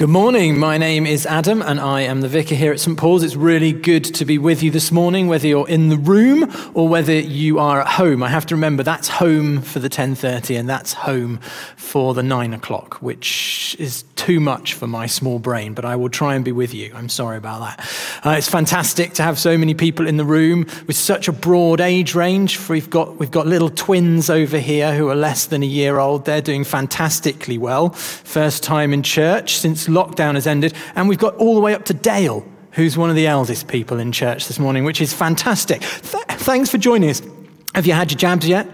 Good 0.00 0.08
morning. 0.08 0.58
My 0.58 0.78
name 0.78 1.04
is 1.04 1.26
Adam 1.26 1.60
and 1.60 1.78
I 1.78 2.00
am 2.00 2.22
the 2.22 2.28
vicar 2.28 2.54
here 2.54 2.72
at 2.72 2.80
St 2.80 2.96
Paul's. 2.96 3.22
It's 3.22 3.36
really 3.36 3.74
good 3.74 4.02
to 4.14 4.24
be 4.24 4.38
with 4.38 4.62
you 4.62 4.70
this 4.70 4.90
morning, 4.90 5.26
whether 5.26 5.46
you're 5.46 5.68
in 5.68 5.90
the 5.90 5.98
room 5.98 6.50
or 6.72 6.88
whether 6.88 7.12
you 7.12 7.58
are 7.58 7.82
at 7.82 7.86
home. 7.86 8.22
I 8.22 8.30
have 8.30 8.46
to 8.46 8.54
remember 8.54 8.82
that's 8.82 9.08
home 9.08 9.60
for 9.60 9.78
the 9.78 9.90
10.30 9.90 10.58
and 10.58 10.66
that's 10.66 10.94
home 10.94 11.38
for 11.76 12.14
the 12.14 12.22
9 12.22 12.54
o'clock, 12.54 12.94
which 13.02 13.76
is 13.78 14.04
too 14.30 14.38
much 14.38 14.74
for 14.74 14.86
my 14.86 15.06
small 15.06 15.40
brain, 15.40 15.74
but 15.74 15.84
I 15.84 15.96
will 15.96 16.08
try 16.08 16.36
and 16.36 16.44
be 16.44 16.52
with 16.52 16.72
you. 16.72 16.92
I'm 16.94 17.08
sorry 17.08 17.36
about 17.36 17.62
that. 17.62 18.24
Uh, 18.24 18.30
it's 18.38 18.48
fantastic 18.48 19.12
to 19.14 19.24
have 19.24 19.40
so 19.40 19.58
many 19.58 19.74
people 19.74 20.06
in 20.06 20.18
the 20.18 20.24
room 20.24 20.66
with 20.86 20.94
such 20.94 21.26
a 21.26 21.32
broad 21.32 21.80
age 21.80 22.14
range. 22.14 22.68
We've 22.68 22.88
got, 22.88 23.16
we've 23.16 23.32
got 23.32 23.48
little 23.48 23.70
twins 23.70 24.30
over 24.30 24.60
here 24.60 24.94
who 24.94 25.08
are 25.08 25.16
less 25.16 25.46
than 25.46 25.64
a 25.64 25.66
year 25.66 25.98
old. 25.98 26.26
They're 26.26 26.40
doing 26.40 26.62
fantastically 26.62 27.58
well. 27.58 27.90
First 27.90 28.62
time 28.62 28.92
in 28.92 29.02
church 29.02 29.56
since 29.56 29.88
lockdown 29.88 30.34
has 30.34 30.46
ended. 30.46 30.74
And 30.94 31.08
we've 31.08 31.18
got 31.18 31.34
all 31.34 31.56
the 31.56 31.60
way 31.60 31.74
up 31.74 31.84
to 31.86 31.94
Dale, 31.94 32.46
who's 32.70 32.96
one 32.96 33.10
of 33.10 33.16
the 33.16 33.26
eldest 33.26 33.66
people 33.66 33.98
in 33.98 34.12
church 34.12 34.46
this 34.46 34.60
morning, 34.60 34.84
which 34.84 35.00
is 35.00 35.12
fantastic. 35.12 35.80
Th- 35.80 36.24
thanks 36.38 36.70
for 36.70 36.78
joining 36.78 37.10
us. 37.10 37.20
Have 37.74 37.84
you 37.84 37.94
had 37.94 38.12
your 38.12 38.18
jabs 38.18 38.46
yet? 38.46 38.68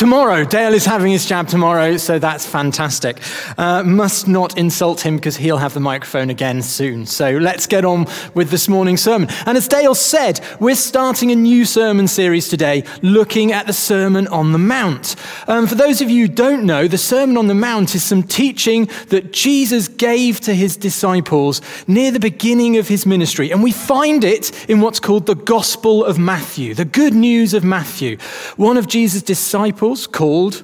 Tomorrow, 0.00 0.44
Dale 0.44 0.72
is 0.72 0.86
having 0.86 1.12
his 1.12 1.26
jab 1.26 1.46
tomorrow, 1.46 1.98
so 1.98 2.18
that's 2.18 2.46
fantastic. 2.46 3.20
Uh, 3.58 3.82
must 3.82 4.26
not 4.26 4.56
insult 4.56 5.04
him 5.04 5.16
because 5.16 5.36
he'll 5.36 5.58
have 5.58 5.74
the 5.74 5.80
microphone 5.80 6.30
again 6.30 6.62
soon. 6.62 7.04
So 7.04 7.32
let's 7.32 7.66
get 7.66 7.84
on 7.84 8.06
with 8.32 8.48
this 8.48 8.66
morning's 8.66 9.02
sermon. 9.02 9.28
And 9.44 9.58
as 9.58 9.68
Dale 9.68 9.94
said, 9.94 10.40
we're 10.58 10.74
starting 10.74 11.30
a 11.32 11.36
new 11.36 11.66
sermon 11.66 12.08
series 12.08 12.48
today 12.48 12.84
looking 13.02 13.52
at 13.52 13.66
the 13.66 13.74
Sermon 13.74 14.26
on 14.28 14.52
the 14.52 14.58
Mount. 14.58 15.16
Um, 15.46 15.66
for 15.66 15.74
those 15.74 16.00
of 16.00 16.08
you 16.08 16.28
who 16.28 16.32
don't 16.32 16.64
know, 16.64 16.88
the 16.88 16.96
Sermon 16.96 17.36
on 17.36 17.48
the 17.48 17.54
Mount 17.54 17.94
is 17.94 18.02
some 18.02 18.22
teaching 18.22 18.88
that 19.08 19.34
Jesus 19.34 19.86
gave 19.86 20.40
to 20.40 20.54
his 20.54 20.78
disciples 20.78 21.60
near 21.86 22.10
the 22.10 22.18
beginning 22.18 22.78
of 22.78 22.88
his 22.88 23.04
ministry. 23.04 23.50
And 23.50 23.62
we 23.62 23.70
find 23.70 24.24
it 24.24 24.66
in 24.66 24.80
what's 24.80 24.98
called 24.98 25.26
the 25.26 25.34
Gospel 25.34 26.06
of 26.06 26.18
Matthew, 26.18 26.72
the 26.72 26.86
good 26.86 27.12
news 27.12 27.52
of 27.52 27.64
Matthew. 27.64 28.16
One 28.56 28.78
of 28.78 28.88
Jesus' 28.88 29.20
disciples 29.20 29.89
called 30.06 30.62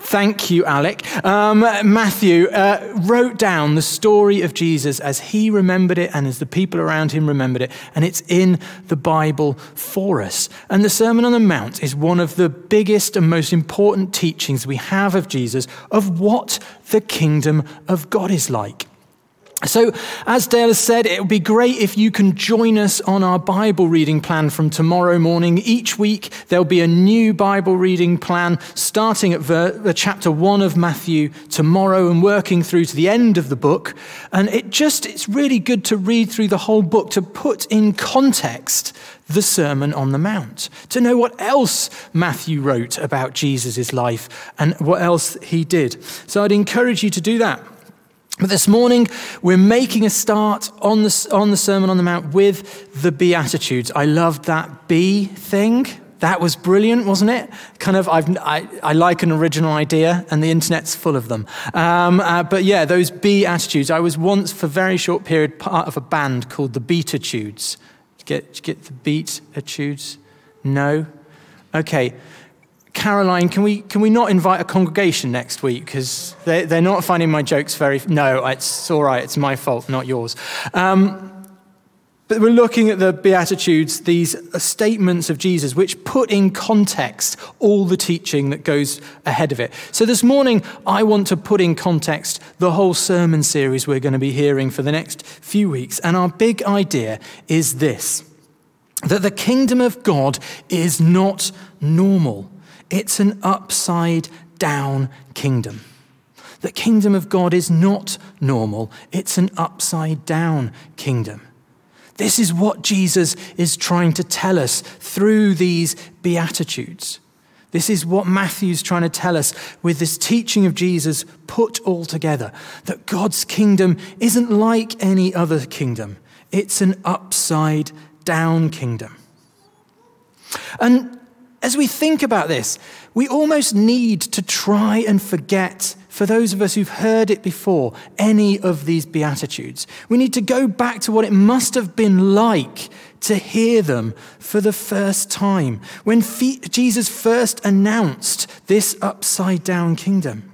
Thank 0.00 0.50
you, 0.50 0.64
Alec. 0.64 1.04
Um, 1.24 1.60
Matthew 1.60 2.48
uh, 2.48 3.00
wrote 3.02 3.38
down 3.38 3.74
the 3.74 3.82
story 3.82 4.40
of 4.40 4.54
Jesus 4.54 4.98
as 4.98 5.20
he 5.20 5.50
remembered 5.50 5.98
it 5.98 6.10
and 6.14 6.26
as 6.26 6.38
the 6.38 6.46
people 6.46 6.80
around 6.80 7.12
him 7.12 7.28
remembered 7.28 7.62
it, 7.62 7.70
and 7.94 8.02
it's 8.02 8.22
in 8.26 8.58
the 8.88 8.96
Bible 8.96 9.54
for 9.74 10.22
us. 10.22 10.48
And 10.70 10.82
the 10.82 10.90
Sermon 10.90 11.26
on 11.26 11.32
the 11.32 11.38
Mount 11.38 11.82
is 11.82 11.94
one 11.94 12.18
of 12.18 12.36
the 12.36 12.48
biggest 12.48 13.14
and 13.14 13.28
most 13.28 13.52
important 13.52 14.14
teachings 14.14 14.66
we 14.66 14.76
have 14.76 15.14
of 15.14 15.28
Jesus 15.28 15.68
of 15.90 16.18
what 16.18 16.58
the 16.90 17.02
kingdom 17.02 17.62
of 17.86 18.08
God 18.08 18.30
is 18.30 18.48
like. 18.48 18.86
So, 19.66 19.92
as 20.26 20.46
Dale 20.46 20.68
has 20.68 20.78
said, 20.78 21.04
it 21.04 21.20
would 21.20 21.28
be 21.28 21.38
great 21.38 21.76
if 21.76 21.98
you 21.98 22.10
can 22.10 22.34
join 22.34 22.78
us 22.78 23.02
on 23.02 23.22
our 23.22 23.38
Bible 23.38 23.88
reading 23.88 24.22
plan 24.22 24.48
from 24.48 24.70
tomorrow 24.70 25.18
morning. 25.18 25.58
Each 25.58 25.98
week, 25.98 26.30
there'll 26.48 26.64
be 26.64 26.80
a 26.80 26.86
new 26.86 27.34
Bible 27.34 27.76
reading 27.76 28.16
plan 28.16 28.58
starting 28.74 29.34
at 29.34 29.48
the 29.48 29.82
uh, 29.84 29.92
chapter 29.92 30.30
one 30.30 30.62
of 30.62 30.78
Matthew 30.78 31.28
tomorrow 31.50 32.10
and 32.10 32.22
working 32.22 32.62
through 32.62 32.86
to 32.86 32.96
the 32.96 33.10
end 33.10 33.36
of 33.36 33.50
the 33.50 33.56
book. 33.56 33.94
And 34.32 34.48
it 34.48 34.70
just, 34.70 35.04
it's 35.04 35.28
really 35.28 35.58
good 35.58 35.84
to 35.86 35.98
read 35.98 36.30
through 36.30 36.48
the 36.48 36.56
whole 36.56 36.82
book 36.82 37.10
to 37.10 37.20
put 37.20 37.66
in 37.66 37.92
context 37.92 38.96
the 39.28 39.42
Sermon 39.42 39.92
on 39.92 40.12
the 40.12 40.18
Mount, 40.18 40.70
to 40.88 41.02
know 41.02 41.18
what 41.18 41.38
else 41.38 41.90
Matthew 42.14 42.62
wrote 42.62 42.96
about 42.96 43.34
Jesus' 43.34 43.92
life 43.92 44.50
and 44.58 44.74
what 44.80 45.02
else 45.02 45.36
he 45.42 45.64
did. 45.64 46.02
So, 46.26 46.44
I'd 46.44 46.50
encourage 46.50 47.02
you 47.02 47.10
to 47.10 47.20
do 47.20 47.36
that. 47.38 47.62
But 48.40 48.48
this 48.48 48.66
morning, 48.66 49.06
we're 49.42 49.58
making 49.58 50.06
a 50.06 50.10
start 50.10 50.72
on 50.80 51.02
the, 51.02 51.28
on 51.30 51.50
the 51.50 51.58
Sermon 51.58 51.90
on 51.90 51.98
the 51.98 52.02
Mount 52.02 52.32
with 52.32 53.02
the 53.02 53.12
Beatitudes. 53.12 53.92
I 53.94 54.06
loved 54.06 54.46
that 54.46 54.88
B 54.88 55.26
thing. 55.26 55.86
That 56.20 56.40
was 56.40 56.56
brilliant, 56.56 57.04
wasn't 57.04 57.32
it? 57.32 57.50
Kind 57.78 57.98
of, 57.98 58.08
I've, 58.08 58.34
i 58.38 58.66
I, 58.82 58.94
like 58.94 59.22
an 59.22 59.30
original 59.30 59.72
idea, 59.72 60.24
and 60.30 60.42
the 60.42 60.50
internet's 60.50 60.94
full 60.94 61.16
of 61.16 61.28
them. 61.28 61.46
Um, 61.74 62.20
uh, 62.20 62.42
but 62.42 62.64
yeah, 62.64 62.86
those 62.86 63.10
B 63.10 63.40
Beatitudes. 63.42 63.90
I 63.90 64.00
was 64.00 64.16
once, 64.16 64.52
for 64.52 64.64
a 64.64 64.70
very 64.70 64.96
short 64.96 65.24
period, 65.24 65.58
part 65.58 65.86
of 65.86 65.98
a 65.98 66.00
band 66.00 66.48
called 66.48 66.72
the 66.72 66.80
Beatitudes. 66.80 67.76
Get, 68.24 68.62
get 68.62 68.84
the 68.84 68.94
Beatitudes? 68.94 70.16
No? 70.64 71.04
Okay. 71.74 72.14
Caroline, 72.92 73.48
can 73.48 73.62
we, 73.62 73.82
can 73.82 74.00
we 74.00 74.10
not 74.10 74.30
invite 74.30 74.60
a 74.60 74.64
congregation 74.64 75.30
next 75.30 75.62
week? 75.62 75.84
Because 75.84 76.34
they, 76.44 76.64
they're 76.64 76.80
not 76.80 77.04
finding 77.04 77.30
my 77.30 77.42
jokes 77.42 77.76
very. 77.76 78.00
No, 78.08 78.44
it's 78.46 78.90
all 78.90 79.04
right. 79.04 79.22
It's 79.22 79.36
my 79.36 79.56
fault, 79.56 79.88
not 79.88 80.06
yours. 80.06 80.36
Um, 80.74 81.30
but 82.30 82.40
we're 82.40 82.50
looking 82.50 82.90
at 82.90 83.00
the 83.00 83.12
Beatitudes, 83.12 84.02
these 84.02 84.36
statements 84.62 85.30
of 85.30 85.38
Jesus, 85.38 85.74
which 85.74 86.04
put 86.04 86.30
in 86.30 86.52
context 86.52 87.36
all 87.58 87.84
the 87.84 87.96
teaching 87.96 88.50
that 88.50 88.62
goes 88.62 89.00
ahead 89.26 89.50
of 89.50 89.58
it. 89.58 89.72
So 89.90 90.04
this 90.06 90.22
morning, 90.22 90.62
I 90.86 91.02
want 91.02 91.26
to 91.26 91.36
put 91.36 91.60
in 91.60 91.74
context 91.74 92.40
the 92.60 92.70
whole 92.70 92.94
sermon 92.94 93.42
series 93.42 93.88
we're 93.88 93.98
going 93.98 94.12
to 94.12 94.20
be 94.20 94.30
hearing 94.30 94.70
for 94.70 94.82
the 94.82 94.92
next 94.92 95.26
few 95.26 95.68
weeks. 95.68 95.98
And 95.98 96.16
our 96.16 96.28
big 96.28 96.62
idea 96.62 97.18
is 97.48 97.78
this 97.78 98.22
that 99.02 99.22
the 99.22 99.30
kingdom 99.32 99.80
of 99.80 100.02
God 100.04 100.38
is 100.68 101.00
not 101.00 101.50
normal. 101.80 102.48
It's 102.90 103.20
an 103.20 103.38
upside 103.42 104.28
down 104.58 105.08
kingdom. 105.34 105.80
The 106.60 106.72
kingdom 106.72 107.14
of 107.14 107.28
God 107.28 107.54
is 107.54 107.70
not 107.70 108.18
normal, 108.40 108.90
it's 109.12 109.38
an 109.38 109.50
upside 109.56 110.26
down 110.26 110.72
kingdom. 110.96 111.46
This 112.16 112.38
is 112.38 112.52
what 112.52 112.82
Jesus 112.82 113.34
is 113.56 113.78
trying 113.78 114.12
to 114.14 114.24
tell 114.24 114.58
us 114.58 114.82
through 114.82 115.54
these 115.54 115.96
Beatitudes. 116.20 117.18
This 117.70 117.88
is 117.88 118.04
what 118.04 118.26
Matthew's 118.26 118.82
trying 118.82 119.02
to 119.02 119.08
tell 119.08 119.36
us 119.36 119.54
with 119.82 120.00
this 120.00 120.18
teaching 120.18 120.66
of 120.66 120.74
Jesus 120.74 121.24
put 121.46 121.80
all 121.80 122.04
together 122.04 122.52
that 122.84 123.06
God's 123.06 123.44
kingdom 123.44 123.96
isn't 124.18 124.50
like 124.50 125.02
any 125.02 125.34
other 125.34 125.64
kingdom, 125.64 126.18
it's 126.52 126.80
an 126.80 127.00
upside 127.04 127.92
down 128.24 128.68
kingdom. 128.70 129.16
And 130.80 131.19
as 131.62 131.76
we 131.76 131.86
think 131.86 132.22
about 132.22 132.48
this, 132.48 132.78
we 133.12 133.28
almost 133.28 133.74
need 133.74 134.20
to 134.22 134.40
try 134.40 134.98
and 134.98 135.20
forget, 135.20 135.94
for 136.08 136.24
those 136.24 136.52
of 136.52 136.62
us 136.62 136.74
who've 136.74 136.88
heard 136.88 137.30
it 137.30 137.42
before, 137.42 137.92
any 138.18 138.58
of 138.58 138.86
these 138.86 139.04
Beatitudes. 139.04 139.86
We 140.08 140.16
need 140.16 140.32
to 140.34 140.40
go 140.40 140.66
back 140.66 141.00
to 141.02 141.12
what 141.12 141.26
it 141.26 141.32
must 141.32 141.74
have 141.74 141.94
been 141.94 142.34
like 142.34 142.88
to 143.20 143.34
hear 143.34 143.82
them 143.82 144.14
for 144.38 144.62
the 144.62 144.72
first 144.72 145.30
time, 145.30 145.82
when 146.04 146.22
Jesus 146.22 147.08
first 147.10 147.64
announced 147.64 148.46
this 148.66 148.96
upside 149.02 149.62
down 149.62 149.96
kingdom. 149.96 150.50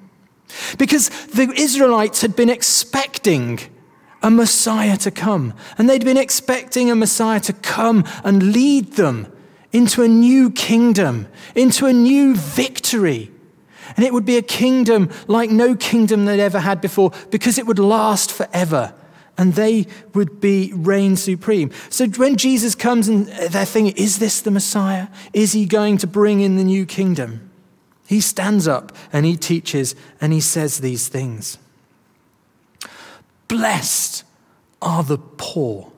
Because 0.77 1.09
the 1.27 1.53
Israelites 1.57 2.23
had 2.23 2.35
been 2.35 2.51
expecting 2.51 3.61
a 4.23 4.31
Messiah 4.31 4.97
to 4.97 5.13
come, 5.13 5.55
and 5.79 5.89
they'd 5.89 6.05
been 6.05 6.17
expecting 6.17 6.91
a 6.91 6.97
Messiah 6.97 7.41
to 7.41 7.53
come 7.53 8.05
and 8.25 8.53
lead 8.53 8.95
them 8.95 9.33
into 9.77 10.03
a 10.03 10.09
new 10.09 10.51
kingdom, 10.51 11.29
into 11.55 11.85
a 11.85 11.93
new 11.93 12.35
victory. 12.35 13.31
And 13.95 14.07
it 14.07 14.13
would 14.13 14.25
be 14.25 14.39
a 14.39 14.43
kingdom 14.43 15.11
like 15.29 15.51
no 15.51 15.77
kingdom 15.77 16.25
they'd 16.25 16.41
ever 16.41 16.61
had 16.61 16.81
before 16.81 17.13
because 17.31 17.59
it 17.59 17.67
would 17.67 17.79
last 17.79 18.33
forever 18.33 18.95
and 19.37 19.53
they 19.53 19.87
would 20.15 20.41
be 20.41 20.73
reign 20.75 21.15
supreme. 21.15 21.71
So 21.91 22.07
when 22.07 22.37
Jesus 22.37 22.75
comes 22.75 23.07
and 23.07 23.27
they're 23.27 23.67
thinking, 23.67 23.95
is 23.97 24.19
this 24.19 24.41
the 24.41 24.51
Messiah? 24.51 25.09
Is 25.35 25.53
he 25.53 25.67
going 25.67 25.99
to 25.99 26.07
bring 26.07 26.41
in 26.41 26.57
the 26.57 26.65
new 26.65 26.87
kingdom? 26.87 27.51
He 28.07 28.23
stands 28.23 28.67
up 28.67 28.97
and 29.13 29.27
he 29.27 29.37
teaches 29.37 29.95
and 30.23 30.33
he 30.33 30.41
says 30.41 30.79
these 30.79 31.09
things. 31.09 31.59
Blessed 33.47 34.25
are 34.81 35.03
the 35.03 35.19
poor, 35.19 35.93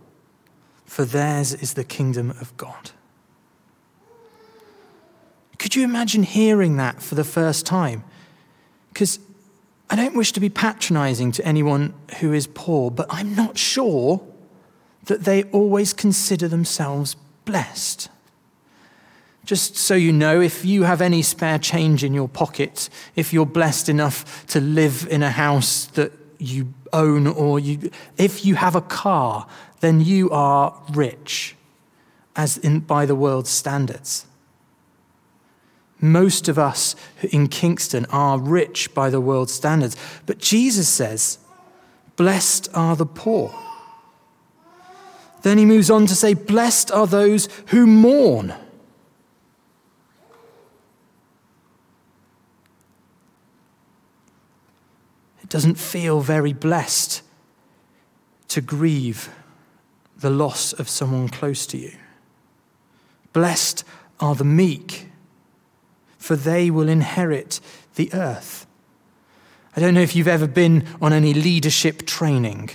for 0.84 1.04
theirs 1.04 1.54
is 1.54 1.74
the 1.74 1.84
kingdom 1.84 2.30
of 2.40 2.56
God. 2.56 2.90
Could 5.58 5.74
you 5.74 5.84
imagine 5.84 6.22
hearing 6.22 6.76
that 6.76 7.02
for 7.02 7.14
the 7.14 7.24
first 7.24 7.66
time? 7.66 8.04
Because 8.92 9.18
I 9.90 9.96
don't 9.96 10.14
wish 10.14 10.32
to 10.32 10.40
be 10.40 10.48
patronizing 10.48 11.32
to 11.32 11.44
anyone 11.44 11.94
who 12.20 12.32
is 12.32 12.46
poor, 12.46 12.90
but 12.90 13.06
I'm 13.10 13.34
not 13.34 13.58
sure 13.58 14.20
that 15.04 15.24
they 15.24 15.44
always 15.44 15.92
consider 15.92 16.46
themselves 16.46 17.16
blessed. 17.44 18.08
Just 19.44 19.76
so 19.76 19.94
you 19.94 20.12
know, 20.12 20.40
if 20.40 20.64
you 20.64 20.82
have 20.82 21.00
any 21.00 21.22
spare 21.22 21.58
change 21.58 22.04
in 22.04 22.12
your 22.12 22.28
pocket, 22.28 22.90
if 23.16 23.32
you're 23.32 23.46
blessed 23.46 23.88
enough 23.88 24.46
to 24.48 24.60
live 24.60 25.08
in 25.10 25.22
a 25.22 25.30
house 25.30 25.86
that 25.86 26.12
you 26.38 26.72
own, 26.92 27.26
or 27.26 27.58
you, 27.58 27.90
if 28.18 28.44
you 28.44 28.56
have 28.56 28.76
a 28.76 28.82
car, 28.82 29.46
then 29.80 30.02
you 30.02 30.28
are 30.30 30.78
rich, 30.92 31.56
as 32.36 32.58
in, 32.58 32.80
by 32.80 33.06
the 33.06 33.14
world's 33.14 33.50
standards. 33.50 34.26
Most 36.00 36.48
of 36.48 36.58
us 36.58 36.94
in 37.30 37.48
Kingston 37.48 38.06
are 38.10 38.38
rich 38.38 38.94
by 38.94 39.10
the 39.10 39.20
world's 39.20 39.52
standards. 39.52 39.96
But 40.26 40.38
Jesus 40.38 40.88
says, 40.88 41.38
Blessed 42.16 42.68
are 42.74 42.96
the 42.96 43.06
poor. 43.06 43.54
Then 45.42 45.58
he 45.58 45.64
moves 45.64 45.90
on 45.90 46.06
to 46.06 46.14
say, 46.14 46.34
Blessed 46.34 46.90
are 46.90 47.06
those 47.06 47.48
who 47.68 47.86
mourn. 47.86 48.54
It 55.42 55.48
doesn't 55.48 55.76
feel 55.76 56.20
very 56.20 56.52
blessed 56.52 57.22
to 58.48 58.60
grieve 58.60 59.30
the 60.16 60.30
loss 60.30 60.72
of 60.72 60.88
someone 60.88 61.28
close 61.28 61.66
to 61.68 61.78
you. 61.78 61.92
Blessed 63.32 63.84
are 64.20 64.34
the 64.34 64.44
meek, 64.44 65.07
for 66.28 66.36
they 66.36 66.70
will 66.70 66.90
inherit 66.90 67.58
the 67.94 68.12
earth. 68.12 68.66
I 69.74 69.80
don't 69.80 69.94
know 69.94 70.02
if 70.02 70.14
you've 70.14 70.28
ever 70.28 70.46
been 70.46 70.86
on 71.00 71.14
any 71.14 71.32
leadership 71.32 72.04
training. 72.04 72.68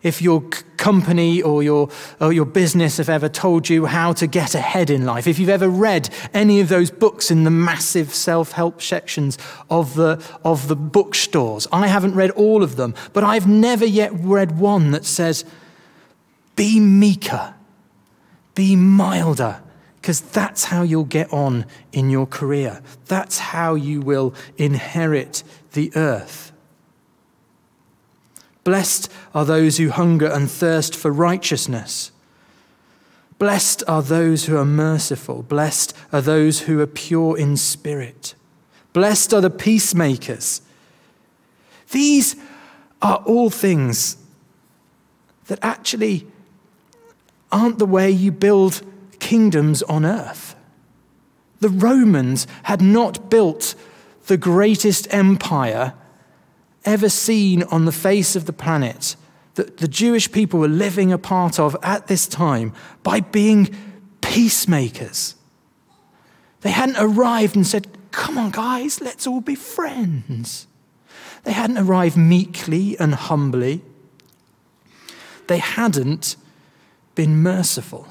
If 0.00 0.22
your 0.22 0.42
company 0.76 1.42
or 1.42 1.64
your, 1.64 1.88
or 2.20 2.32
your 2.32 2.44
business 2.44 2.98
have 2.98 3.08
ever 3.08 3.28
told 3.28 3.68
you 3.68 3.86
how 3.86 4.12
to 4.12 4.28
get 4.28 4.54
ahead 4.54 4.90
in 4.90 5.04
life, 5.04 5.26
if 5.26 5.40
you've 5.40 5.48
ever 5.48 5.68
read 5.68 6.08
any 6.32 6.60
of 6.60 6.68
those 6.68 6.92
books 6.92 7.32
in 7.32 7.42
the 7.42 7.50
massive 7.50 8.14
self 8.14 8.52
help 8.52 8.80
sections 8.80 9.38
of 9.68 9.96
the, 9.96 10.24
of 10.44 10.68
the 10.68 10.76
bookstores, 10.76 11.66
I 11.72 11.88
haven't 11.88 12.14
read 12.14 12.30
all 12.30 12.62
of 12.62 12.76
them, 12.76 12.94
but 13.12 13.24
I've 13.24 13.48
never 13.48 13.84
yet 13.84 14.12
read 14.14 14.56
one 14.56 14.92
that 14.92 15.04
says, 15.04 15.44
be 16.54 16.78
meeker, 16.78 17.54
be 18.54 18.76
milder, 18.76 19.62
because 20.10 20.22
that's 20.32 20.64
how 20.64 20.82
you'll 20.82 21.04
get 21.04 21.32
on 21.32 21.64
in 21.92 22.10
your 22.10 22.26
career. 22.26 22.82
That's 23.06 23.38
how 23.38 23.76
you 23.76 24.00
will 24.00 24.34
inherit 24.58 25.44
the 25.74 25.92
earth. 25.94 26.50
Blessed 28.64 29.08
are 29.32 29.44
those 29.44 29.76
who 29.76 29.90
hunger 29.90 30.26
and 30.26 30.50
thirst 30.50 30.96
for 30.96 31.12
righteousness. 31.12 32.10
Blessed 33.38 33.84
are 33.86 34.02
those 34.02 34.46
who 34.46 34.56
are 34.56 34.64
merciful. 34.64 35.44
Blessed 35.44 35.96
are 36.12 36.20
those 36.20 36.62
who 36.62 36.80
are 36.80 36.88
pure 36.88 37.38
in 37.38 37.56
spirit. 37.56 38.34
Blessed 38.92 39.32
are 39.32 39.40
the 39.40 39.48
peacemakers. 39.48 40.60
These 41.92 42.34
are 43.00 43.22
all 43.24 43.48
things 43.48 44.16
that 45.46 45.60
actually 45.62 46.26
aren't 47.52 47.78
the 47.78 47.86
way 47.86 48.10
you 48.10 48.32
build 48.32 48.82
kingdoms 49.30 49.80
on 49.84 50.04
earth. 50.04 50.56
The 51.60 51.68
Romans 51.68 52.48
had 52.64 52.82
not 52.82 53.30
built 53.30 53.76
the 54.26 54.36
greatest 54.36 55.06
empire 55.14 55.94
ever 56.84 57.08
seen 57.08 57.62
on 57.62 57.84
the 57.84 57.92
face 57.92 58.34
of 58.34 58.46
the 58.46 58.52
planet 58.52 59.14
that 59.54 59.76
the 59.76 59.86
Jewish 59.86 60.32
people 60.32 60.58
were 60.58 60.66
living 60.86 61.12
a 61.12 61.18
part 61.18 61.60
of 61.60 61.76
at 61.80 62.08
this 62.08 62.26
time 62.26 62.72
by 63.04 63.20
being 63.20 63.72
peacemakers. 64.20 65.36
They 66.62 66.72
hadn't 66.72 66.96
arrived 66.98 67.54
and 67.54 67.64
said, 67.64 67.86
Come 68.10 68.36
on, 68.36 68.50
guys, 68.50 69.00
let's 69.00 69.28
all 69.28 69.40
be 69.40 69.54
friends. 69.54 70.66
They 71.44 71.52
hadn't 71.52 71.78
arrived 71.78 72.16
meekly 72.16 72.98
and 72.98 73.14
humbly. 73.14 73.80
They 75.46 75.58
hadn't 75.58 76.34
been 77.14 77.40
merciful. 77.44 78.08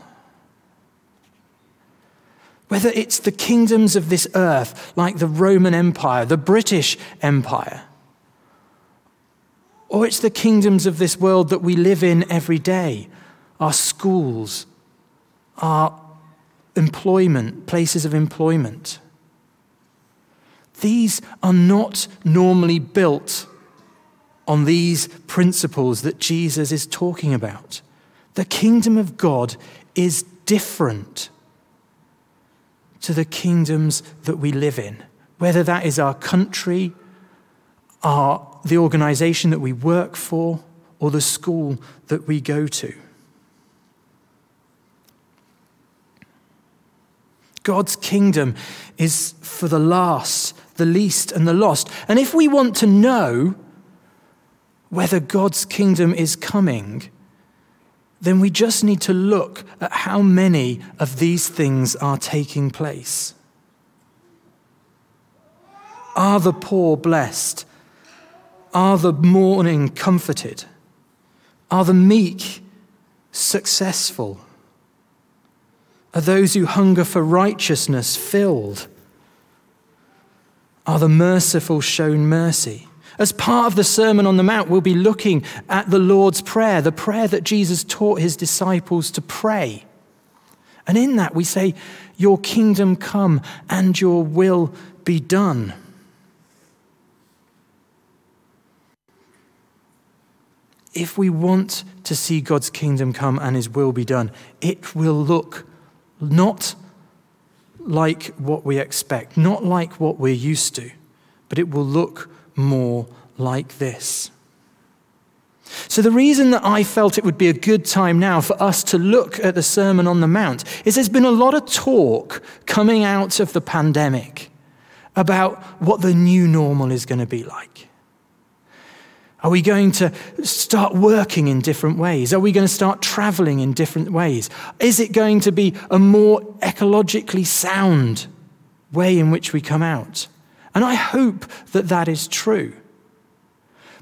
Whether 2.70 2.90
it's 2.90 3.20
the 3.20 3.32
kingdoms 3.32 3.96
of 3.96 4.10
this 4.10 4.28
earth, 4.36 4.94
like 4.96 5.18
the 5.18 5.28
Roman 5.28 5.74
Empire, 5.74 6.24
the 6.24 6.38
British 6.38 6.98
Empire, 7.22 7.84
or 9.90 10.06
it's 10.06 10.20
the 10.20 10.30
kingdoms 10.30 10.86
of 10.86 11.00
this 11.00 11.18
world 11.18 11.50
that 11.50 11.64
we 11.64 11.76
live 11.76 12.04
in 12.04 12.32
every 12.32 12.60
day, 12.60 13.10
our 13.60 13.74
schools, 13.74 14.68
our 15.58 16.00
employment, 16.76 17.66
places 17.66 18.06
of 18.06 18.14
employment. 18.14 19.00
These 20.80 21.22
are 21.42 21.52
not 21.52 22.08
normally 22.24 22.78
built 22.78 23.48
on 24.48 24.66
these 24.66 25.08
principles 25.26 26.04
that 26.04 26.20
Jesus 26.20 26.72
is 26.72 26.86
talking 26.86 27.34
about. 27.34 27.82
The 28.36 28.46
kingdom 28.46 28.96
of 28.96 29.18
God 29.18 29.56
is 29.96 30.22
different 30.46 31.32
to 33.02 33.14
the 33.14 33.26
kingdoms 33.26 34.02
that 34.24 34.38
we 34.38 34.52
live 34.52 34.80
in, 34.80 35.04
whether 35.38 35.64
that 35.64 35.86
is 35.86 36.00
our 36.00 36.14
country, 36.14 36.94
our, 38.04 38.60
the 38.66 38.78
organization 38.78 39.50
that 39.52 39.60
we 39.60 39.74
work 39.74 40.16
for, 40.16 40.62
or 41.00 41.12
the 41.12 41.22
school 41.22 41.78
that 42.08 42.28
we 42.28 42.42
go 42.42 42.68
to. 42.68 42.94
God's 47.64 47.96
kingdom 47.96 48.56
is 48.98 49.36
for 49.42 49.68
the 49.68 49.80
last, 49.80 50.56
the 50.76 50.86
least, 50.86 51.32
and 51.32 51.48
the 51.48 51.54
lost. 51.54 51.90
And 52.08 52.18
if 52.18 52.34
we 52.34 52.48
want 52.48 52.76
to 52.78 52.88
know 52.88 53.56
whether 54.90 55.20
God's 55.20 55.66
kingdom 55.66 56.14
is 56.14 56.36
coming, 56.36 57.10
then 58.22 58.40
we 58.40 58.50
just 58.50 58.84
need 58.84 59.00
to 59.02 59.14
look 59.14 59.64
at 59.80 59.92
how 59.92 60.22
many 60.22 60.82
of 61.00 61.20
these 61.20 61.48
things 61.48 61.96
are 61.96 62.18
taking 62.18 62.70
place. 62.70 63.34
Are 66.16 66.40
the 66.40 66.52
poor 66.52 66.98
blessed? 66.98 67.66
Are 68.74 68.98
the 68.98 69.14
mourning 69.14 69.88
comforted? 69.90 70.66
Are 71.72 71.86
the 71.86 71.94
meek 71.94 72.62
successful? 73.32 74.42
Are 76.14 76.22
those 76.22 76.56
who 76.56 76.66
hunger 76.66 77.06
for 77.06 77.24
righteousness 77.24 78.18
filled? 78.18 78.88
Are 80.86 81.00
the 81.00 81.08
merciful 81.08 81.80
shown 81.80 82.28
mercy? 82.28 82.89
As 83.20 83.34
part 83.34 83.68
of 83.68 83.76
the 83.76 83.84
Sermon 83.84 84.26
on 84.26 84.38
the 84.38 84.44
Mount, 84.44 84.70
we'll 84.70 84.80
be 84.80 84.96
looking 84.96 85.44
at 85.68 85.90
the 85.90 86.00
Lord's 86.00 86.42
Prayer, 86.42 86.82
the 86.82 86.94
prayer 86.94 87.28
that 87.28 87.44
Jesus 87.44 87.84
taught 87.84 88.22
his 88.22 88.38
disciples 88.38 89.12
to 89.12 89.22
pray. 89.22 89.84
And 90.88 90.98
in 90.98 91.18
that, 91.18 91.36
we 91.36 91.44
say, 91.44 91.76
Your 92.16 92.40
kingdom 92.40 92.96
come 92.96 93.42
and 93.70 94.00
your 94.00 94.24
will 94.24 94.74
be 95.04 95.20
done. 95.20 95.74
If 100.94 101.18
we 101.18 101.30
want 101.30 101.84
to 102.06 102.16
see 102.16 102.40
God's 102.40 102.70
kingdom 102.70 103.12
come 103.12 103.38
and 103.38 103.56
his 103.56 103.70
will 103.70 103.92
be 103.92 104.06
done, 104.06 104.32
it 104.62 104.96
will 104.96 105.14
look 105.14 105.68
not 106.22 106.74
like 107.80 108.28
what 108.36 108.66
we 108.66 108.80
expect, 108.80 109.36
not 109.36 109.66
like 109.66 110.00
what 110.00 110.20
we're 110.20 110.34
used 110.34 110.76
to, 110.76 110.90
but 111.50 111.60
it 111.60 111.70
will 111.70 111.86
look 111.86 112.30
more 112.60 113.08
like 113.38 113.78
this. 113.80 114.32
So, 115.88 116.02
the 116.02 116.12
reason 116.12 116.52
that 116.52 116.66
I 116.66 116.84
felt 116.84 117.18
it 117.18 117.24
would 117.24 117.38
be 117.38 117.48
a 117.48 117.54
good 117.54 117.86
time 117.86 118.20
now 118.20 118.42
for 118.42 118.62
us 118.62 118.84
to 118.86 118.98
look 118.98 119.40
at 119.40 119.56
the 119.56 119.64
Sermon 119.64 120.08
on 120.08 120.20
the 120.20 120.28
Mount 120.28 120.64
is 120.84 120.96
there's 120.96 121.10
been 121.10 121.26
a 121.26 121.32
lot 121.32 121.54
of 121.54 121.66
talk 121.72 122.42
coming 122.66 123.04
out 123.04 123.40
of 123.40 123.54
the 123.54 123.62
pandemic 123.62 124.50
about 125.16 125.62
what 125.80 126.02
the 126.02 126.14
new 126.14 126.48
normal 126.48 126.92
is 126.92 127.06
going 127.06 127.20
to 127.20 127.28
be 127.28 127.44
like. 127.44 127.88
Are 129.42 129.50
we 129.50 129.62
going 129.62 129.92
to 129.94 130.12
start 130.44 130.96
working 130.96 131.48
in 131.48 131.62
different 131.62 131.98
ways? 131.98 132.34
Are 132.34 132.40
we 132.40 132.52
going 132.52 132.68
to 132.68 132.74
start 132.74 133.02
traveling 133.02 133.60
in 133.60 133.74
different 133.74 134.12
ways? 134.12 134.50
Is 134.80 135.00
it 135.00 135.14
going 135.14 135.40
to 135.42 135.52
be 135.52 135.76
a 135.90 135.98
more 136.00 136.42
ecologically 136.62 137.46
sound 137.46 138.28
way 138.92 139.18
in 139.18 139.32
which 139.32 139.54
we 139.54 139.62
come 139.62 139.82
out? 139.82 140.28
And 140.74 140.84
I 140.84 140.94
hope 140.96 141.46
that 141.72 141.90
that 141.90 142.08
is 142.08 142.28
true. 142.28 142.74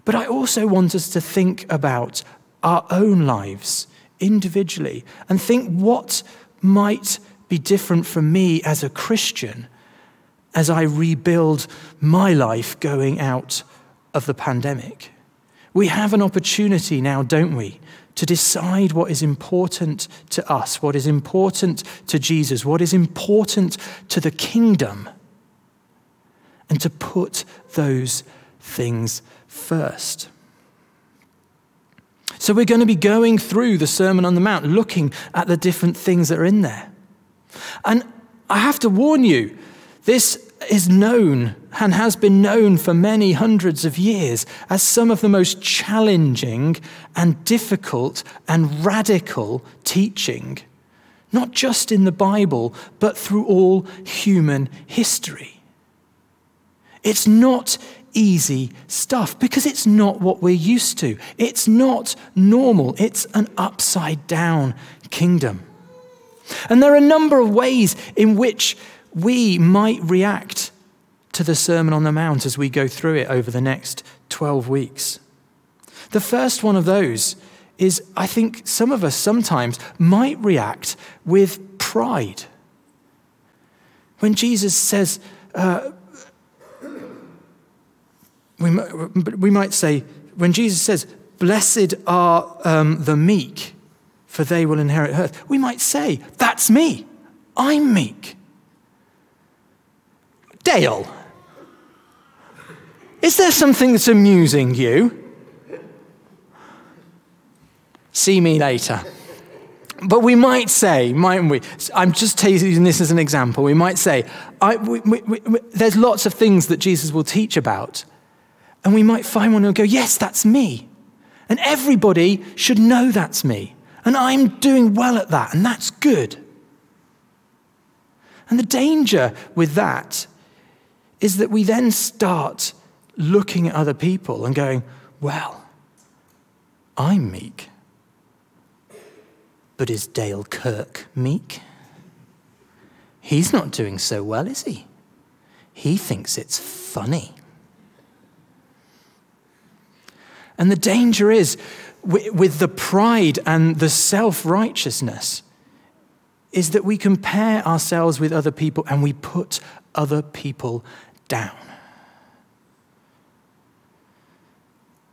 But 0.05 0.15
I 0.15 0.25
also 0.25 0.67
want 0.67 0.95
us 0.95 1.09
to 1.09 1.21
think 1.21 1.65
about 1.71 2.23
our 2.63 2.85
own 2.89 3.25
lives 3.25 3.87
individually 4.19 5.05
and 5.29 5.41
think 5.41 5.69
what 5.69 6.23
might 6.61 7.19
be 7.49 7.57
different 7.57 8.05
for 8.05 8.21
me 8.21 8.61
as 8.63 8.83
a 8.83 8.89
Christian 8.89 9.67
as 10.55 10.69
I 10.69 10.83
rebuild 10.83 11.67
my 12.01 12.33
life 12.33 12.79
going 12.79 13.19
out 13.19 13.63
of 14.13 14.25
the 14.25 14.33
pandemic. 14.33 15.11
We 15.73 15.87
have 15.87 16.13
an 16.13 16.21
opportunity 16.21 17.01
now, 17.01 17.21
don't 17.21 17.55
we, 17.55 17.79
to 18.15 18.25
decide 18.25 18.93
what 18.93 19.11
is 19.11 19.21
important 19.21 20.07
to 20.31 20.51
us, 20.51 20.81
what 20.81 20.95
is 20.95 21.05
important 21.05 21.83
to 22.07 22.17
Jesus, 22.17 22.65
what 22.65 22.81
is 22.81 22.93
important 22.93 23.77
to 24.09 24.19
the 24.19 24.31
kingdom 24.31 25.09
and 26.69 26.79
to 26.81 26.89
put 26.89 27.45
those 27.75 28.23
things 28.59 29.21
first. 29.47 30.29
So, 32.39 32.53
we're 32.53 32.65
going 32.65 32.81
to 32.81 32.85
be 32.85 32.95
going 32.95 33.37
through 33.37 33.77
the 33.77 33.87
Sermon 33.87 34.25
on 34.25 34.35
the 34.35 34.41
Mount, 34.41 34.65
looking 34.65 35.11
at 35.33 35.47
the 35.47 35.57
different 35.57 35.97
things 35.97 36.29
that 36.29 36.37
are 36.37 36.45
in 36.45 36.61
there. 36.61 36.91
And 37.83 38.03
I 38.49 38.59
have 38.59 38.79
to 38.79 38.89
warn 38.89 39.23
you, 39.23 39.57
this 40.05 40.51
is 40.69 40.89
known 40.89 41.55
and 41.79 41.93
has 41.93 42.15
been 42.15 42.41
known 42.41 42.77
for 42.77 42.93
many 42.93 43.33
hundreds 43.33 43.85
of 43.85 43.97
years 43.97 44.45
as 44.69 44.83
some 44.83 45.11
of 45.11 45.21
the 45.21 45.29
most 45.29 45.61
challenging 45.61 46.77
and 47.15 47.43
difficult 47.43 48.23
and 48.47 48.85
radical 48.85 49.63
teaching, 49.83 50.59
not 51.31 51.51
just 51.51 51.91
in 51.91 52.03
the 52.03 52.11
Bible, 52.11 52.73
but 52.99 53.17
through 53.17 53.45
all 53.45 53.81
human 54.05 54.69
history. 54.85 55.56
It's 57.07 57.25
not 57.25 57.77
easy 58.11 58.71
stuff 58.87 59.39
because 59.39 59.65
it's 59.65 59.87
not 59.87 60.19
what 60.19 60.41
we're 60.41 60.49
used 60.49 60.97
to. 60.97 61.17
It's 61.37 61.65
not 61.65 62.17
normal. 62.35 62.95
It's 62.97 63.23
an 63.33 63.47
upside 63.57 64.27
down 64.27 64.75
kingdom. 65.09 65.63
And 66.69 66.83
there 66.83 66.91
are 66.91 66.97
a 66.97 67.01
number 67.01 67.39
of 67.39 67.49
ways 67.49 67.95
in 68.17 68.35
which 68.35 68.75
we 69.13 69.57
might 69.57 70.01
react 70.03 70.71
to 71.31 71.45
the 71.45 71.55
Sermon 71.55 71.93
on 71.93 72.03
the 72.03 72.11
Mount 72.11 72.45
as 72.45 72.57
we 72.57 72.69
go 72.69 72.89
through 72.89 73.15
it 73.15 73.29
over 73.29 73.51
the 73.51 73.61
next 73.61 74.03
12 74.27 74.67
weeks. 74.67 75.21
The 76.11 76.19
first 76.19 76.61
one 76.61 76.75
of 76.75 76.83
those 76.83 77.37
is 77.77 78.03
I 78.17 78.27
think 78.27 78.67
some 78.67 78.91
of 78.91 79.05
us 79.05 79.15
sometimes 79.15 79.79
might 79.97 80.37
react 80.39 80.97
with 81.25 81.77
pride. 81.77 82.43
When 84.19 84.33
Jesus 84.33 84.75
says, 84.75 85.21
uh, 85.55 85.91
we, 88.59 88.71
we 89.35 89.49
might 89.49 89.73
say, 89.73 90.03
when 90.35 90.53
Jesus 90.53 90.81
says, 90.81 91.07
Blessed 91.37 91.93
are 92.07 92.57
um, 92.63 93.03
the 93.03 93.15
meek, 93.15 93.75
for 94.25 94.43
they 94.43 94.65
will 94.65 94.79
inherit 94.79 95.11
earth, 95.11 95.47
we 95.49 95.57
might 95.57 95.79
say, 95.79 96.19
That's 96.37 96.69
me. 96.69 97.05
I'm 97.55 97.93
meek. 97.93 98.35
Dale, 100.63 101.07
is 103.21 103.37
there 103.37 103.51
something 103.51 103.93
that's 103.93 104.07
amusing 104.07 104.75
you? 104.75 105.23
See 108.11 108.41
me 108.41 108.59
later. 108.59 109.01
But 110.03 110.21
we 110.21 110.35
might 110.35 110.69
say, 110.69 111.13
mightn't 111.13 111.49
we? 111.49 111.61
I'm 111.95 112.11
just 112.11 112.43
using 112.43 112.83
this 112.83 113.01
as 113.01 113.09
an 113.09 113.17
example. 113.17 113.63
We 113.63 113.73
might 113.73 113.97
say, 113.97 114.25
I, 114.61 114.75
we, 114.75 114.99
we, 115.01 115.21
we, 115.21 115.59
there's 115.71 115.95
lots 115.95 116.25
of 116.25 116.33
things 116.33 116.67
that 116.67 116.77
Jesus 116.77 117.11
will 117.11 117.23
teach 117.23 117.57
about. 117.57 118.05
And 118.83 118.93
we 118.93 119.03
might 119.03 119.25
find 119.25 119.53
one 119.53 119.65
and 119.65 119.75
go, 119.75 119.83
yes, 119.83 120.17
that's 120.17 120.45
me. 120.45 120.87
And 121.49 121.59
everybody 121.59 122.43
should 122.55 122.79
know 122.79 123.11
that's 123.11 123.43
me. 123.43 123.75
And 124.05 124.15
I'm 124.15 124.59
doing 124.59 124.93
well 124.93 125.17
at 125.17 125.29
that, 125.29 125.53
and 125.53 125.65
that's 125.65 125.91
good. 125.91 126.37
And 128.49 128.57
the 128.57 128.63
danger 128.63 129.33
with 129.55 129.73
that 129.73 130.27
is 131.19 131.37
that 131.37 131.49
we 131.49 131.63
then 131.63 131.91
start 131.91 132.73
looking 133.17 133.67
at 133.67 133.75
other 133.75 133.93
people 133.93 134.45
and 134.45 134.55
going, 134.55 134.83
well, 135.19 135.65
I'm 136.95 137.31
meek. 137.31 137.69
But 139.75 139.89
is 139.89 140.07
Dale 140.07 140.43
Kirk 140.43 141.07
meek? 141.13 141.61
He's 143.19 143.51
not 143.51 143.71
doing 143.71 143.99
so 143.99 144.23
well, 144.23 144.47
is 144.47 144.63
he? 144.63 144.87
He 145.73 145.97
thinks 145.97 146.37
it's 146.37 146.57
funny. 146.57 147.33
And 150.57 150.71
the 150.71 150.75
danger 150.75 151.31
is 151.31 151.57
with 152.03 152.59
the 152.59 152.67
pride 152.67 153.39
and 153.45 153.77
the 153.77 153.89
self 153.89 154.45
righteousness 154.45 155.43
is 156.51 156.71
that 156.71 156.85
we 156.85 156.97
compare 156.97 157.65
ourselves 157.67 158.19
with 158.19 158.31
other 158.31 158.51
people 158.51 158.85
and 158.89 159.03
we 159.03 159.13
put 159.13 159.59
other 159.93 160.21
people 160.21 160.83
down. 161.27 161.55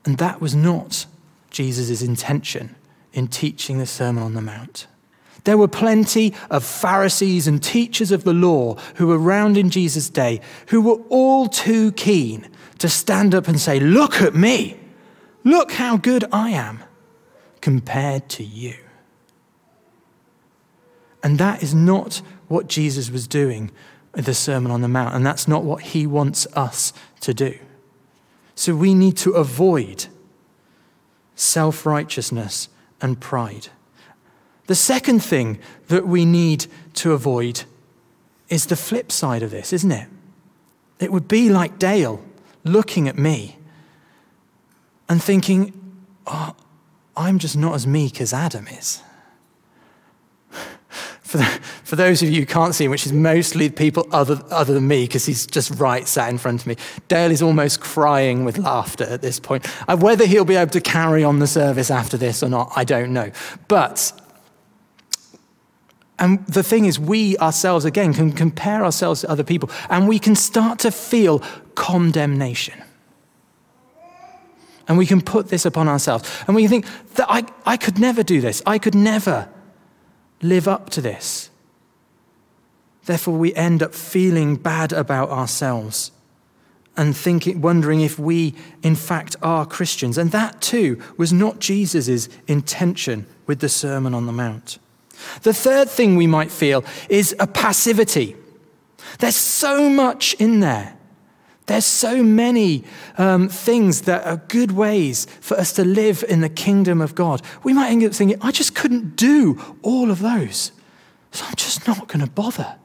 And 0.04 0.18
that 0.18 0.40
was 0.40 0.54
not 0.54 1.06
Jesus' 1.50 2.02
intention 2.02 2.76
in 3.12 3.28
teaching 3.28 3.78
the 3.78 3.86
Sermon 3.86 4.22
on 4.22 4.34
the 4.34 4.42
Mount. 4.42 4.86
There 5.44 5.58
were 5.58 5.68
plenty 5.68 6.34
of 6.50 6.64
Pharisees 6.64 7.46
and 7.46 7.62
teachers 7.62 8.10
of 8.10 8.24
the 8.24 8.32
law 8.32 8.76
who 8.96 9.08
were 9.08 9.18
around 9.18 9.56
in 9.56 9.70
Jesus' 9.70 10.08
day 10.08 10.40
who 10.68 10.80
were 10.80 11.02
all 11.10 11.48
too 11.48 11.92
keen 11.92 12.48
to 12.78 12.88
stand 12.88 13.34
up 13.34 13.46
and 13.46 13.60
say, 13.60 13.78
Look 13.78 14.20
at 14.22 14.34
me, 14.34 14.78
look 15.44 15.72
how 15.72 15.96
good 15.96 16.24
I 16.32 16.50
am 16.50 16.82
compared 17.60 18.28
to 18.30 18.44
you. 18.44 18.74
And 21.22 21.38
that 21.38 21.62
is 21.62 21.74
not 21.74 22.20
what 22.48 22.68
Jesus 22.68 23.10
was 23.10 23.26
doing 23.26 23.70
with 24.14 24.26
the 24.26 24.34
Sermon 24.34 24.70
on 24.70 24.82
the 24.82 24.88
Mount, 24.88 25.14
and 25.14 25.24
that's 25.24 25.48
not 25.48 25.64
what 25.64 25.82
he 25.82 26.06
wants 26.06 26.46
us 26.54 26.92
to 27.20 27.32
do. 27.32 27.58
So 28.54 28.74
we 28.74 28.94
need 28.94 29.16
to 29.18 29.32
avoid 29.32 30.06
self 31.34 31.84
righteousness 31.84 32.68
and 33.00 33.20
pride. 33.20 33.68
The 34.66 34.74
second 34.74 35.20
thing 35.20 35.58
that 35.88 36.06
we 36.06 36.24
need 36.24 36.66
to 36.94 37.12
avoid 37.12 37.64
is 38.48 38.66
the 38.66 38.76
flip 38.76 39.10
side 39.10 39.42
of 39.42 39.50
this, 39.50 39.72
isn't 39.72 39.92
it? 39.92 40.08
It 41.00 41.12
would 41.12 41.28
be 41.28 41.50
like 41.50 41.78
Dale 41.78 42.22
looking 42.62 43.08
at 43.08 43.18
me 43.18 43.58
and 45.08 45.22
thinking, 45.22 45.72
oh, 46.26 46.54
I'm 47.16 47.38
just 47.38 47.56
not 47.56 47.74
as 47.74 47.86
meek 47.86 48.20
as 48.20 48.32
Adam 48.32 48.66
is 48.68 49.02
for, 51.22 51.38
the, 51.38 51.44
for 51.84 51.96
those 51.96 52.22
of 52.22 52.30
you 52.30 52.40
who 52.40 52.46
can't 52.46 52.74
see 52.74 52.84
him, 52.84 52.90
which 52.90 53.06
is 53.06 53.12
mostly 53.12 53.70
people 53.70 54.06
other, 54.12 54.40
other 54.50 54.74
than 54.74 54.86
me, 54.86 55.04
because 55.04 55.26
he's 55.26 55.46
just 55.46 55.70
right 55.72 56.06
sat 56.06 56.28
in 56.30 56.38
front 56.38 56.60
of 56.60 56.66
me, 56.66 56.76
Dale 57.08 57.30
is 57.30 57.42
almost 57.42 57.80
crying 57.80 58.44
with 58.44 58.58
laughter 58.58 59.04
at 59.04 59.22
this 59.22 59.40
point. 59.40 59.66
Uh, 59.88 59.96
whether 59.96 60.26
he'll 60.26 60.44
be 60.44 60.56
able 60.56 60.70
to 60.70 60.80
carry 60.80 61.24
on 61.24 61.38
the 61.38 61.46
service 61.46 61.90
after 61.90 62.16
this 62.16 62.42
or 62.42 62.48
not, 62.48 62.72
I 62.76 62.84
don't 62.84 63.12
know. 63.12 63.30
But 63.68 64.12
and 66.18 66.46
the 66.46 66.62
thing 66.62 66.84
is, 66.84 66.98
we 66.98 67.36
ourselves, 67.38 67.84
again, 67.84 68.14
can 68.14 68.32
compare 68.32 68.84
ourselves 68.84 69.22
to 69.22 69.30
other 69.30 69.42
people 69.42 69.70
and 69.90 70.06
we 70.06 70.18
can 70.18 70.36
start 70.36 70.78
to 70.80 70.92
feel 70.92 71.40
condemnation. 71.74 72.80
And 74.86 74.98
we 74.98 75.06
can 75.06 75.20
put 75.20 75.48
this 75.48 75.64
upon 75.64 75.88
ourselves. 75.88 76.30
And 76.46 76.54
we 76.54 76.68
think 76.68 76.86
that 77.14 77.26
I, 77.30 77.44
I 77.64 77.76
could 77.76 77.98
never 77.98 78.22
do 78.22 78.40
this. 78.40 78.62
I 78.66 78.78
could 78.78 78.94
never 78.94 79.48
live 80.42 80.68
up 80.68 80.90
to 80.90 81.00
this. 81.00 81.50
Therefore, 83.06 83.36
we 83.36 83.54
end 83.54 83.82
up 83.82 83.94
feeling 83.94 84.56
bad 84.56 84.92
about 84.92 85.30
ourselves 85.30 86.10
and 86.96 87.16
thinking, 87.16 87.60
wondering 87.60 88.00
if 88.00 88.18
we, 88.18 88.54
in 88.82 88.94
fact, 88.94 89.36
are 89.42 89.66
Christians. 89.66 90.16
And 90.16 90.30
that, 90.30 90.60
too, 90.60 91.00
was 91.16 91.32
not 91.32 91.58
Jesus' 91.58 92.28
intention 92.46 93.26
with 93.46 93.60
the 93.60 93.68
Sermon 93.68 94.14
on 94.14 94.26
the 94.26 94.32
Mount. 94.32 94.78
The 95.42 95.54
third 95.54 95.88
thing 95.88 96.16
we 96.16 96.26
might 96.26 96.50
feel 96.50 96.84
is 97.08 97.34
a 97.38 97.46
passivity. 97.46 98.36
There's 99.18 99.36
so 99.36 99.88
much 99.88 100.34
in 100.34 100.60
there. 100.60 100.96
There's 101.66 101.86
so 101.86 102.22
many 102.22 102.84
um, 103.16 103.48
things 103.48 104.02
that 104.02 104.26
are 104.26 104.36
good 104.48 104.72
ways 104.72 105.26
for 105.40 105.56
us 105.56 105.72
to 105.74 105.84
live 105.84 106.22
in 106.28 106.40
the 106.40 106.48
kingdom 106.50 107.00
of 107.00 107.14
God. 107.14 107.40
We 107.62 107.72
might 107.72 107.90
end 107.90 108.04
up 108.04 108.12
thinking, 108.12 108.38
I 108.42 108.50
just 108.50 108.74
couldn't 108.74 109.16
do 109.16 109.58
all 109.82 110.10
of 110.10 110.20
those, 110.20 110.72
so 111.32 111.44
I'm 111.46 111.54
just 111.56 111.86
not 111.86 112.06
going 112.08 112.24
to 112.24 112.30
bother. 112.30 112.76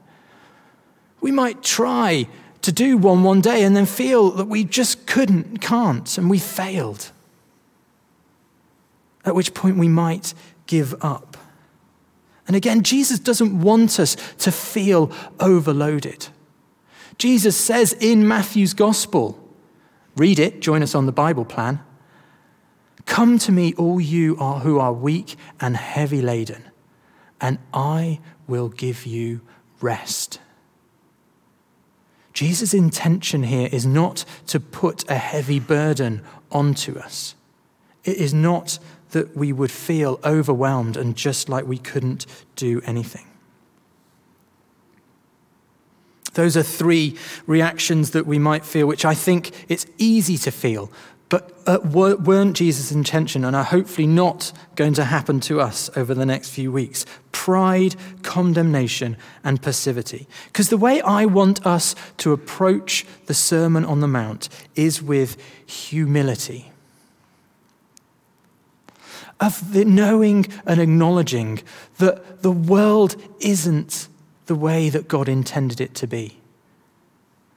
We 1.20 1.32
might 1.32 1.62
try 1.62 2.28
to 2.62 2.72
do 2.72 2.98
one 2.98 3.24
one 3.24 3.42
day 3.42 3.64
and 3.64 3.76
then 3.76 3.86
feel 3.86 4.32
that 4.32 4.46
we 4.46 4.64
just 4.64 5.06
couldn't, 5.06 5.60
can't, 5.60 6.18
and 6.18 6.30
we 6.30 6.40
failed. 6.40 7.12
At 9.26 9.36
which 9.36 9.54
point 9.54 9.78
we 9.78 9.90
might 9.90 10.34
give 10.68 10.96
up. 11.04 11.36
And 12.48 12.56
again, 12.56 12.82
Jesus 12.84 13.20
doesn't 13.20 13.62
want 13.62 14.00
us 14.00 14.16
to 14.40 14.52
feel 14.52 15.12
overloaded. 15.40 16.30
Jesus 17.20 17.58
says 17.58 17.94
in 18.00 18.28
Matthew's 18.28 18.74
gospel, 18.74 19.38
read 20.16 20.40
it, 20.40 20.62
join 20.62 20.82
us 20.82 20.96
on 20.96 21.06
the 21.06 21.12
Bible 21.12 21.46
plan. 21.46 21.82
Come 23.06 23.38
to 23.40 23.52
me, 23.52 23.74
all 23.74 24.00
you 24.00 24.38
are 24.40 24.60
who 24.62 24.80
are 24.80 24.94
weak 24.94 25.36
and 25.60 25.76
heavy 25.76 26.22
laden, 26.22 26.64
and 27.42 27.60
I 27.74 28.22
will 28.48 28.70
give 28.70 29.06
you 29.06 29.42
rest. 29.82 30.40
Jesus' 32.34 32.74
intention 32.74 33.44
here 33.44 33.68
is 33.70 33.86
not 33.86 34.24
to 34.48 34.60
put 34.60 35.10
a 35.10 35.18
heavy 35.18 35.60
burden 35.60 36.22
onto 36.52 36.98
us. 36.98 37.36
It 38.06 38.16
is 38.16 38.34
not 38.34 38.80
that 39.10 39.36
we 39.36 39.52
would 39.52 39.72
feel 39.72 40.22
overwhelmed 40.24 40.96
and 40.96 41.18
just 41.18 41.50
like 41.50 41.66
we 41.66 41.80
couldn't 41.80 42.26
do 42.56 42.82
anything. 42.86 43.29
Those 46.40 46.56
are 46.56 46.64
three 46.64 47.18
reactions 47.48 48.12
that 48.12 48.26
we 48.26 48.40
might 48.40 48.64
feel, 48.64 48.88
which 48.88 49.04
I 49.04 49.14
think 49.14 49.52
it's 49.68 49.86
easy 49.98 50.38
to 50.38 50.52
feel, 50.52 50.90
but 51.28 51.52
uh, 51.68 51.80
weren't 51.84 52.56
Jesus' 52.56 52.94
intention 52.94 53.44
and 53.44 53.58
are 53.58 53.66
hopefully 53.66 54.08
not 54.08 54.54
going 54.76 54.94
to 54.94 55.04
happen 55.04 55.42
to 55.42 55.60
us 55.60 55.90
over 55.98 56.14
the 56.14 56.26
next 56.26 56.52
few 56.52 56.72
weeks. 56.72 57.06
Pride, 57.34 57.98
condemnation, 58.24 59.18
and 59.44 59.62
passivity. 59.62 60.28
Because 60.46 60.70
the 60.70 60.78
way 60.78 61.02
I 61.02 61.26
want 61.26 61.66
us 61.66 61.94
to 62.20 62.32
approach 62.32 63.06
the 63.26 63.34
Sermon 63.34 63.84
on 63.84 64.00
the 64.00 64.08
Mount 64.08 64.48
is 64.76 65.02
with 65.02 65.36
humility. 65.66 66.72
Of 69.42 69.74
the 69.74 69.84
knowing 69.84 70.46
and 70.66 70.80
acknowledging 70.80 71.60
that 71.98 72.44
the 72.44 72.52
world 72.52 73.18
isn't 73.42 74.08
the 74.50 74.56
way 74.56 74.90
that 74.90 75.08
God 75.08 75.30
intended 75.30 75.80
it 75.80 75.94
to 75.94 76.08
be. 76.08 76.40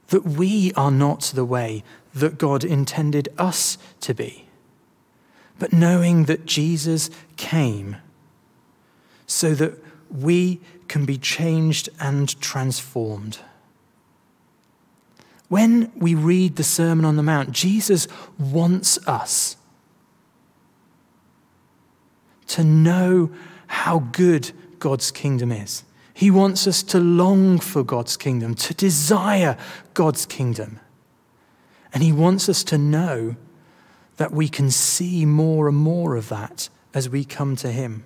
That 0.08 0.24
we 0.24 0.74
are 0.74 0.90
not 0.90 1.32
the 1.34 1.44
way 1.44 1.82
that 2.14 2.36
God 2.36 2.64
intended 2.64 3.30
us 3.38 3.78
to 4.00 4.12
be, 4.12 4.46
but 5.58 5.72
knowing 5.72 6.26
that 6.26 6.44
Jesus 6.44 7.08
came 7.38 7.96
so 9.26 9.54
that 9.54 9.82
we 10.10 10.60
can 10.86 11.06
be 11.06 11.16
changed 11.16 11.88
and 11.98 12.38
transformed. 12.42 13.38
When 15.48 15.90
we 15.96 16.14
read 16.14 16.56
the 16.56 16.62
Sermon 16.62 17.06
on 17.06 17.16
the 17.16 17.22
Mount, 17.22 17.52
Jesus 17.52 18.06
wants 18.38 18.98
us 19.08 19.56
to 22.48 22.62
know 22.62 23.30
how 23.66 24.00
good 24.12 24.52
God's 24.78 25.10
kingdom 25.10 25.50
is. 25.50 25.84
He 26.14 26.30
wants 26.30 26.66
us 26.66 26.82
to 26.84 26.98
long 26.98 27.58
for 27.58 27.82
God's 27.82 28.16
kingdom, 28.16 28.54
to 28.56 28.74
desire 28.74 29.56
God's 29.94 30.26
kingdom. 30.26 30.78
And 31.94 32.02
He 32.02 32.12
wants 32.12 32.48
us 32.48 32.64
to 32.64 32.78
know 32.78 33.36
that 34.16 34.32
we 34.32 34.48
can 34.48 34.70
see 34.70 35.24
more 35.24 35.68
and 35.68 35.76
more 35.76 36.16
of 36.16 36.28
that 36.28 36.68
as 36.94 37.08
we 37.08 37.24
come 37.24 37.56
to 37.56 37.72
Him. 37.72 38.04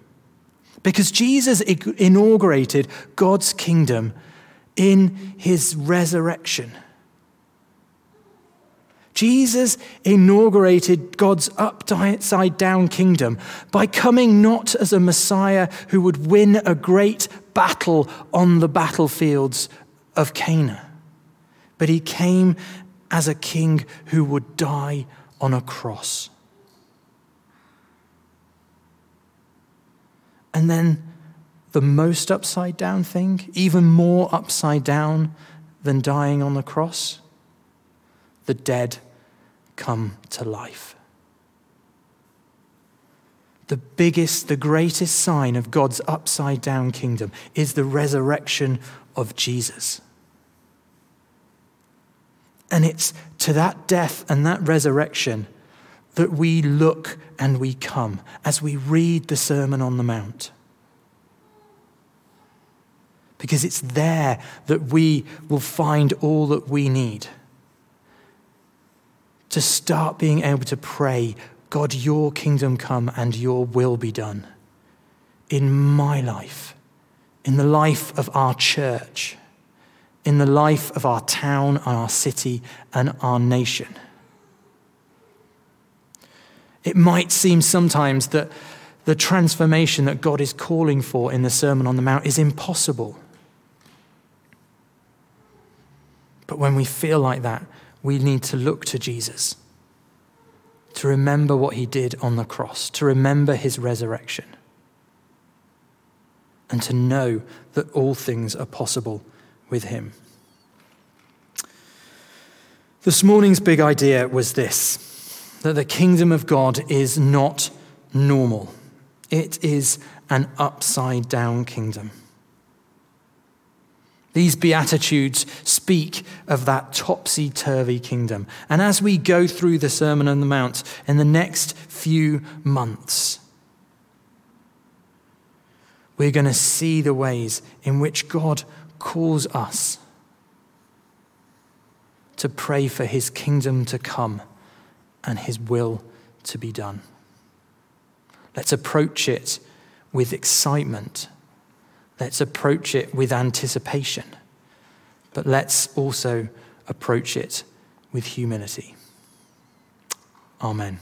Because 0.83 1.11
Jesus 1.11 1.61
inaugurated 1.61 2.87
God's 3.17 3.53
kingdom 3.53 4.13
in 4.77 5.35
His 5.37 5.75
resurrection. 5.75 6.73
Jesus 9.17 9.79
inaugurated 10.05 11.17
God's 11.17 11.49
upside 11.57 12.59
down 12.59 12.89
kingdom 12.89 13.39
by 13.73 13.87
coming 13.87 14.43
not 14.43 14.75
as 14.75 14.93
a 14.93 15.01
Messiah 15.01 15.71
who 15.89 16.03
would 16.03 16.27
win 16.27 16.61
a 16.67 16.75
great 16.75 17.27
battle 17.55 18.11
on 18.35 18.61
the 18.61 18.69
battlefields 18.69 19.71
of 20.17 20.35
Cana, 20.35 20.87
but 21.79 21.89
he 21.89 21.99
came 21.99 22.57
as 23.11 23.27
a 23.27 23.35
king 23.35 23.87
who 24.07 24.23
would 24.23 24.55
die 24.55 25.07
on 25.41 25.55
a 25.55 25.63
cross. 25.63 26.29
And 30.53 30.69
then 30.69 31.03
the 31.73 31.81
most 31.81 32.31
upside 32.31 32.77
down 32.77 33.03
thing, 33.03 33.49
even 33.55 33.87
more 33.87 34.29
upside 34.31 34.85
down 34.85 35.35
than 35.83 36.03
dying 36.03 36.43
on 36.43 36.53
the 36.53 36.63
cross, 36.63 37.21
the 38.45 38.53
dead 38.53 38.99
come 39.77 40.17
to 40.31 40.45
life. 40.45 40.97
The 43.69 43.77
biggest, 43.77 44.49
the 44.49 44.57
greatest 44.57 45.19
sign 45.19 45.57
of 45.57 45.71
God's 45.71 46.01
upside 46.07 46.61
down 46.61 46.93
kingdom 46.93 47.33
is 47.55 47.73
the 47.75 47.85
resurrection 47.85 48.79
of 49.17 49.35
Jesus. 49.35 50.01
And 52.71 52.85
it's 52.85 53.13
to 53.39 53.53
that 53.53 53.87
death 53.87 54.29
and 54.31 54.45
that 54.47 54.67
resurrection 54.67 55.47
that 56.15 56.33
we 56.33 56.63
look 56.63 57.19
and 57.39 57.59
we 57.59 57.75
come 57.75 58.21
as 58.45 58.63
we 58.63 58.77
read 58.77 59.29
the 59.29 59.37
Sermon 59.37 59.83
on 59.83 59.97
the 59.97 60.03
Mount. 60.03 60.51
Because 63.39 63.65
it's 63.65 63.81
there 63.81 64.43
that 64.67 64.85
we 64.85 65.25
will 65.49 65.61
find 65.61 66.13
all 66.15 66.47
that 66.49 66.69
we 66.69 66.89
need 66.89 67.29
to 69.57 69.61
start 69.61 70.19
being 70.19 70.43
able 70.43 70.65
to 70.67 70.77
pray, 70.77 71.35
God, 71.71 71.95
your 71.95 72.31
kingdom 72.31 72.77
come 72.77 73.11
and 73.17 73.35
your 73.35 73.65
will 73.65 73.97
be 73.97 74.13
done 74.13 74.47
in 75.49 75.73
my 75.73 76.21
life, 76.21 76.75
in 77.45 77.57
the 77.57 77.65
life 77.65 78.17
of 78.19 78.29
our 78.37 78.55
church 78.55 79.37
in 80.27 80.39
the 80.39 80.47
life 80.47 80.91
of 80.97 81.07
our 81.07 81.21
town, 81.21 81.77
and 81.77 81.87
our 81.87 82.09
city, 82.09 82.61
and 82.93 83.15
our 83.21 83.39
nation. 83.39 83.97
It 86.83 86.97
might 86.97 87.31
seem 87.31 87.63
sometimes 87.63 88.27
that 88.29 88.51
the 89.05 89.15
transformation 89.15 90.05
that 90.07 90.21
God 90.21 90.41
is 90.41 90.53
calling 90.53 91.01
for 91.01 91.33
in 91.33 91.43
the 91.43 91.51
Sermon 91.51 91.87
on 91.87 91.95
the 91.95 92.03
Mount 92.03 92.27
is 92.27 92.39
impossible. 92.39 93.17
But 96.49 96.59
when 96.59 96.75
we 96.75 96.85
feel 96.85 97.21
like 97.21 97.43
that, 97.43 97.65
we 98.03 98.19
need 98.19 98.43
to 98.45 98.57
look 98.57 98.85
to 98.87 98.99
Jesus, 98.99 99.57
to 100.95 101.09
remember 101.09 101.57
what 101.57 101.75
he 101.75 101.87
did 101.87 102.15
on 102.21 102.37
the 102.37 102.45
cross, 102.45 102.91
to 102.91 103.05
remember 103.05 103.55
his 103.55 103.79
resurrection, 103.79 104.47
and 106.71 106.83
to 106.83 106.93
know 106.93 107.43
that 107.75 107.91
all 107.93 108.15
things 108.15 108.55
are 108.57 108.67
possible 108.67 109.23
with 109.69 109.85
him. 109.85 110.13
This 113.03 113.23
morning's 113.23 113.61
big 113.61 113.81
idea 113.81 114.27
was 114.27 114.55
this 114.55 115.03
that 115.63 115.75
the 115.75 115.85
kingdom 115.85 116.31
of 116.31 116.47
God 116.47 116.81
is 116.91 117.19
not 117.19 117.71
normal, 118.13 118.73
it 119.31 119.63
is 119.65 119.99
an 120.31 120.49
upside 120.59 121.29
down 121.29 121.65
kingdom. 121.65 122.11
These 124.37 124.55
Beatitudes 124.55 125.47
speak 125.65 126.23
of 126.47 126.67
that 126.67 126.93
topsy 126.93 127.49
turvy 127.49 127.99
kingdom. 127.99 128.47
And 128.69 128.83
as 128.83 129.01
we 129.01 129.17
go 129.17 129.47
through 129.47 129.79
the 129.79 129.89
Sermon 129.89 130.29
on 130.29 130.41
the 130.41 130.47
Mount 130.47 130.83
in 131.09 131.17
the 131.17 131.25
next 131.25 131.75
few 131.75 132.43
months, 132.63 133.41
we're 136.19 136.31
going 136.31 136.45
to 136.45 136.53
see 136.53 137.01
the 137.01 137.15
ways 137.15 137.63
in 137.83 137.99
which 137.99 138.29
God 138.29 138.65
calls 138.99 139.47
us 139.55 139.97
to 142.37 142.51
pray 142.51 142.89
for 142.89 143.07
his 143.07 143.31
kingdom 143.31 143.87
to 143.87 143.99
come 143.99 144.43
and 145.25 145.39
his 145.39 145.59
will 145.59 146.05
to 146.43 146.59
be 146.59 146.73
done. 146.73 147.01
Let's 148.55 148.71
approach 148.71 149.31
it 149.31 149.61
with 150.13 150.35
excitement. 150.35 151.31
Let's 152.19 152.41
approach 152.41 152.95
it 152.95 153.15
with 153.15 153.33
anticipation. 153.33 154.25
But 155.35 155.47
let's 155.47 155.95
also 155.97 156.49
approach 156.89 157.37
it 157.37 157.63
with 158.13 158.25
humility. 158.25 158.95
Amen. 160.63 160.95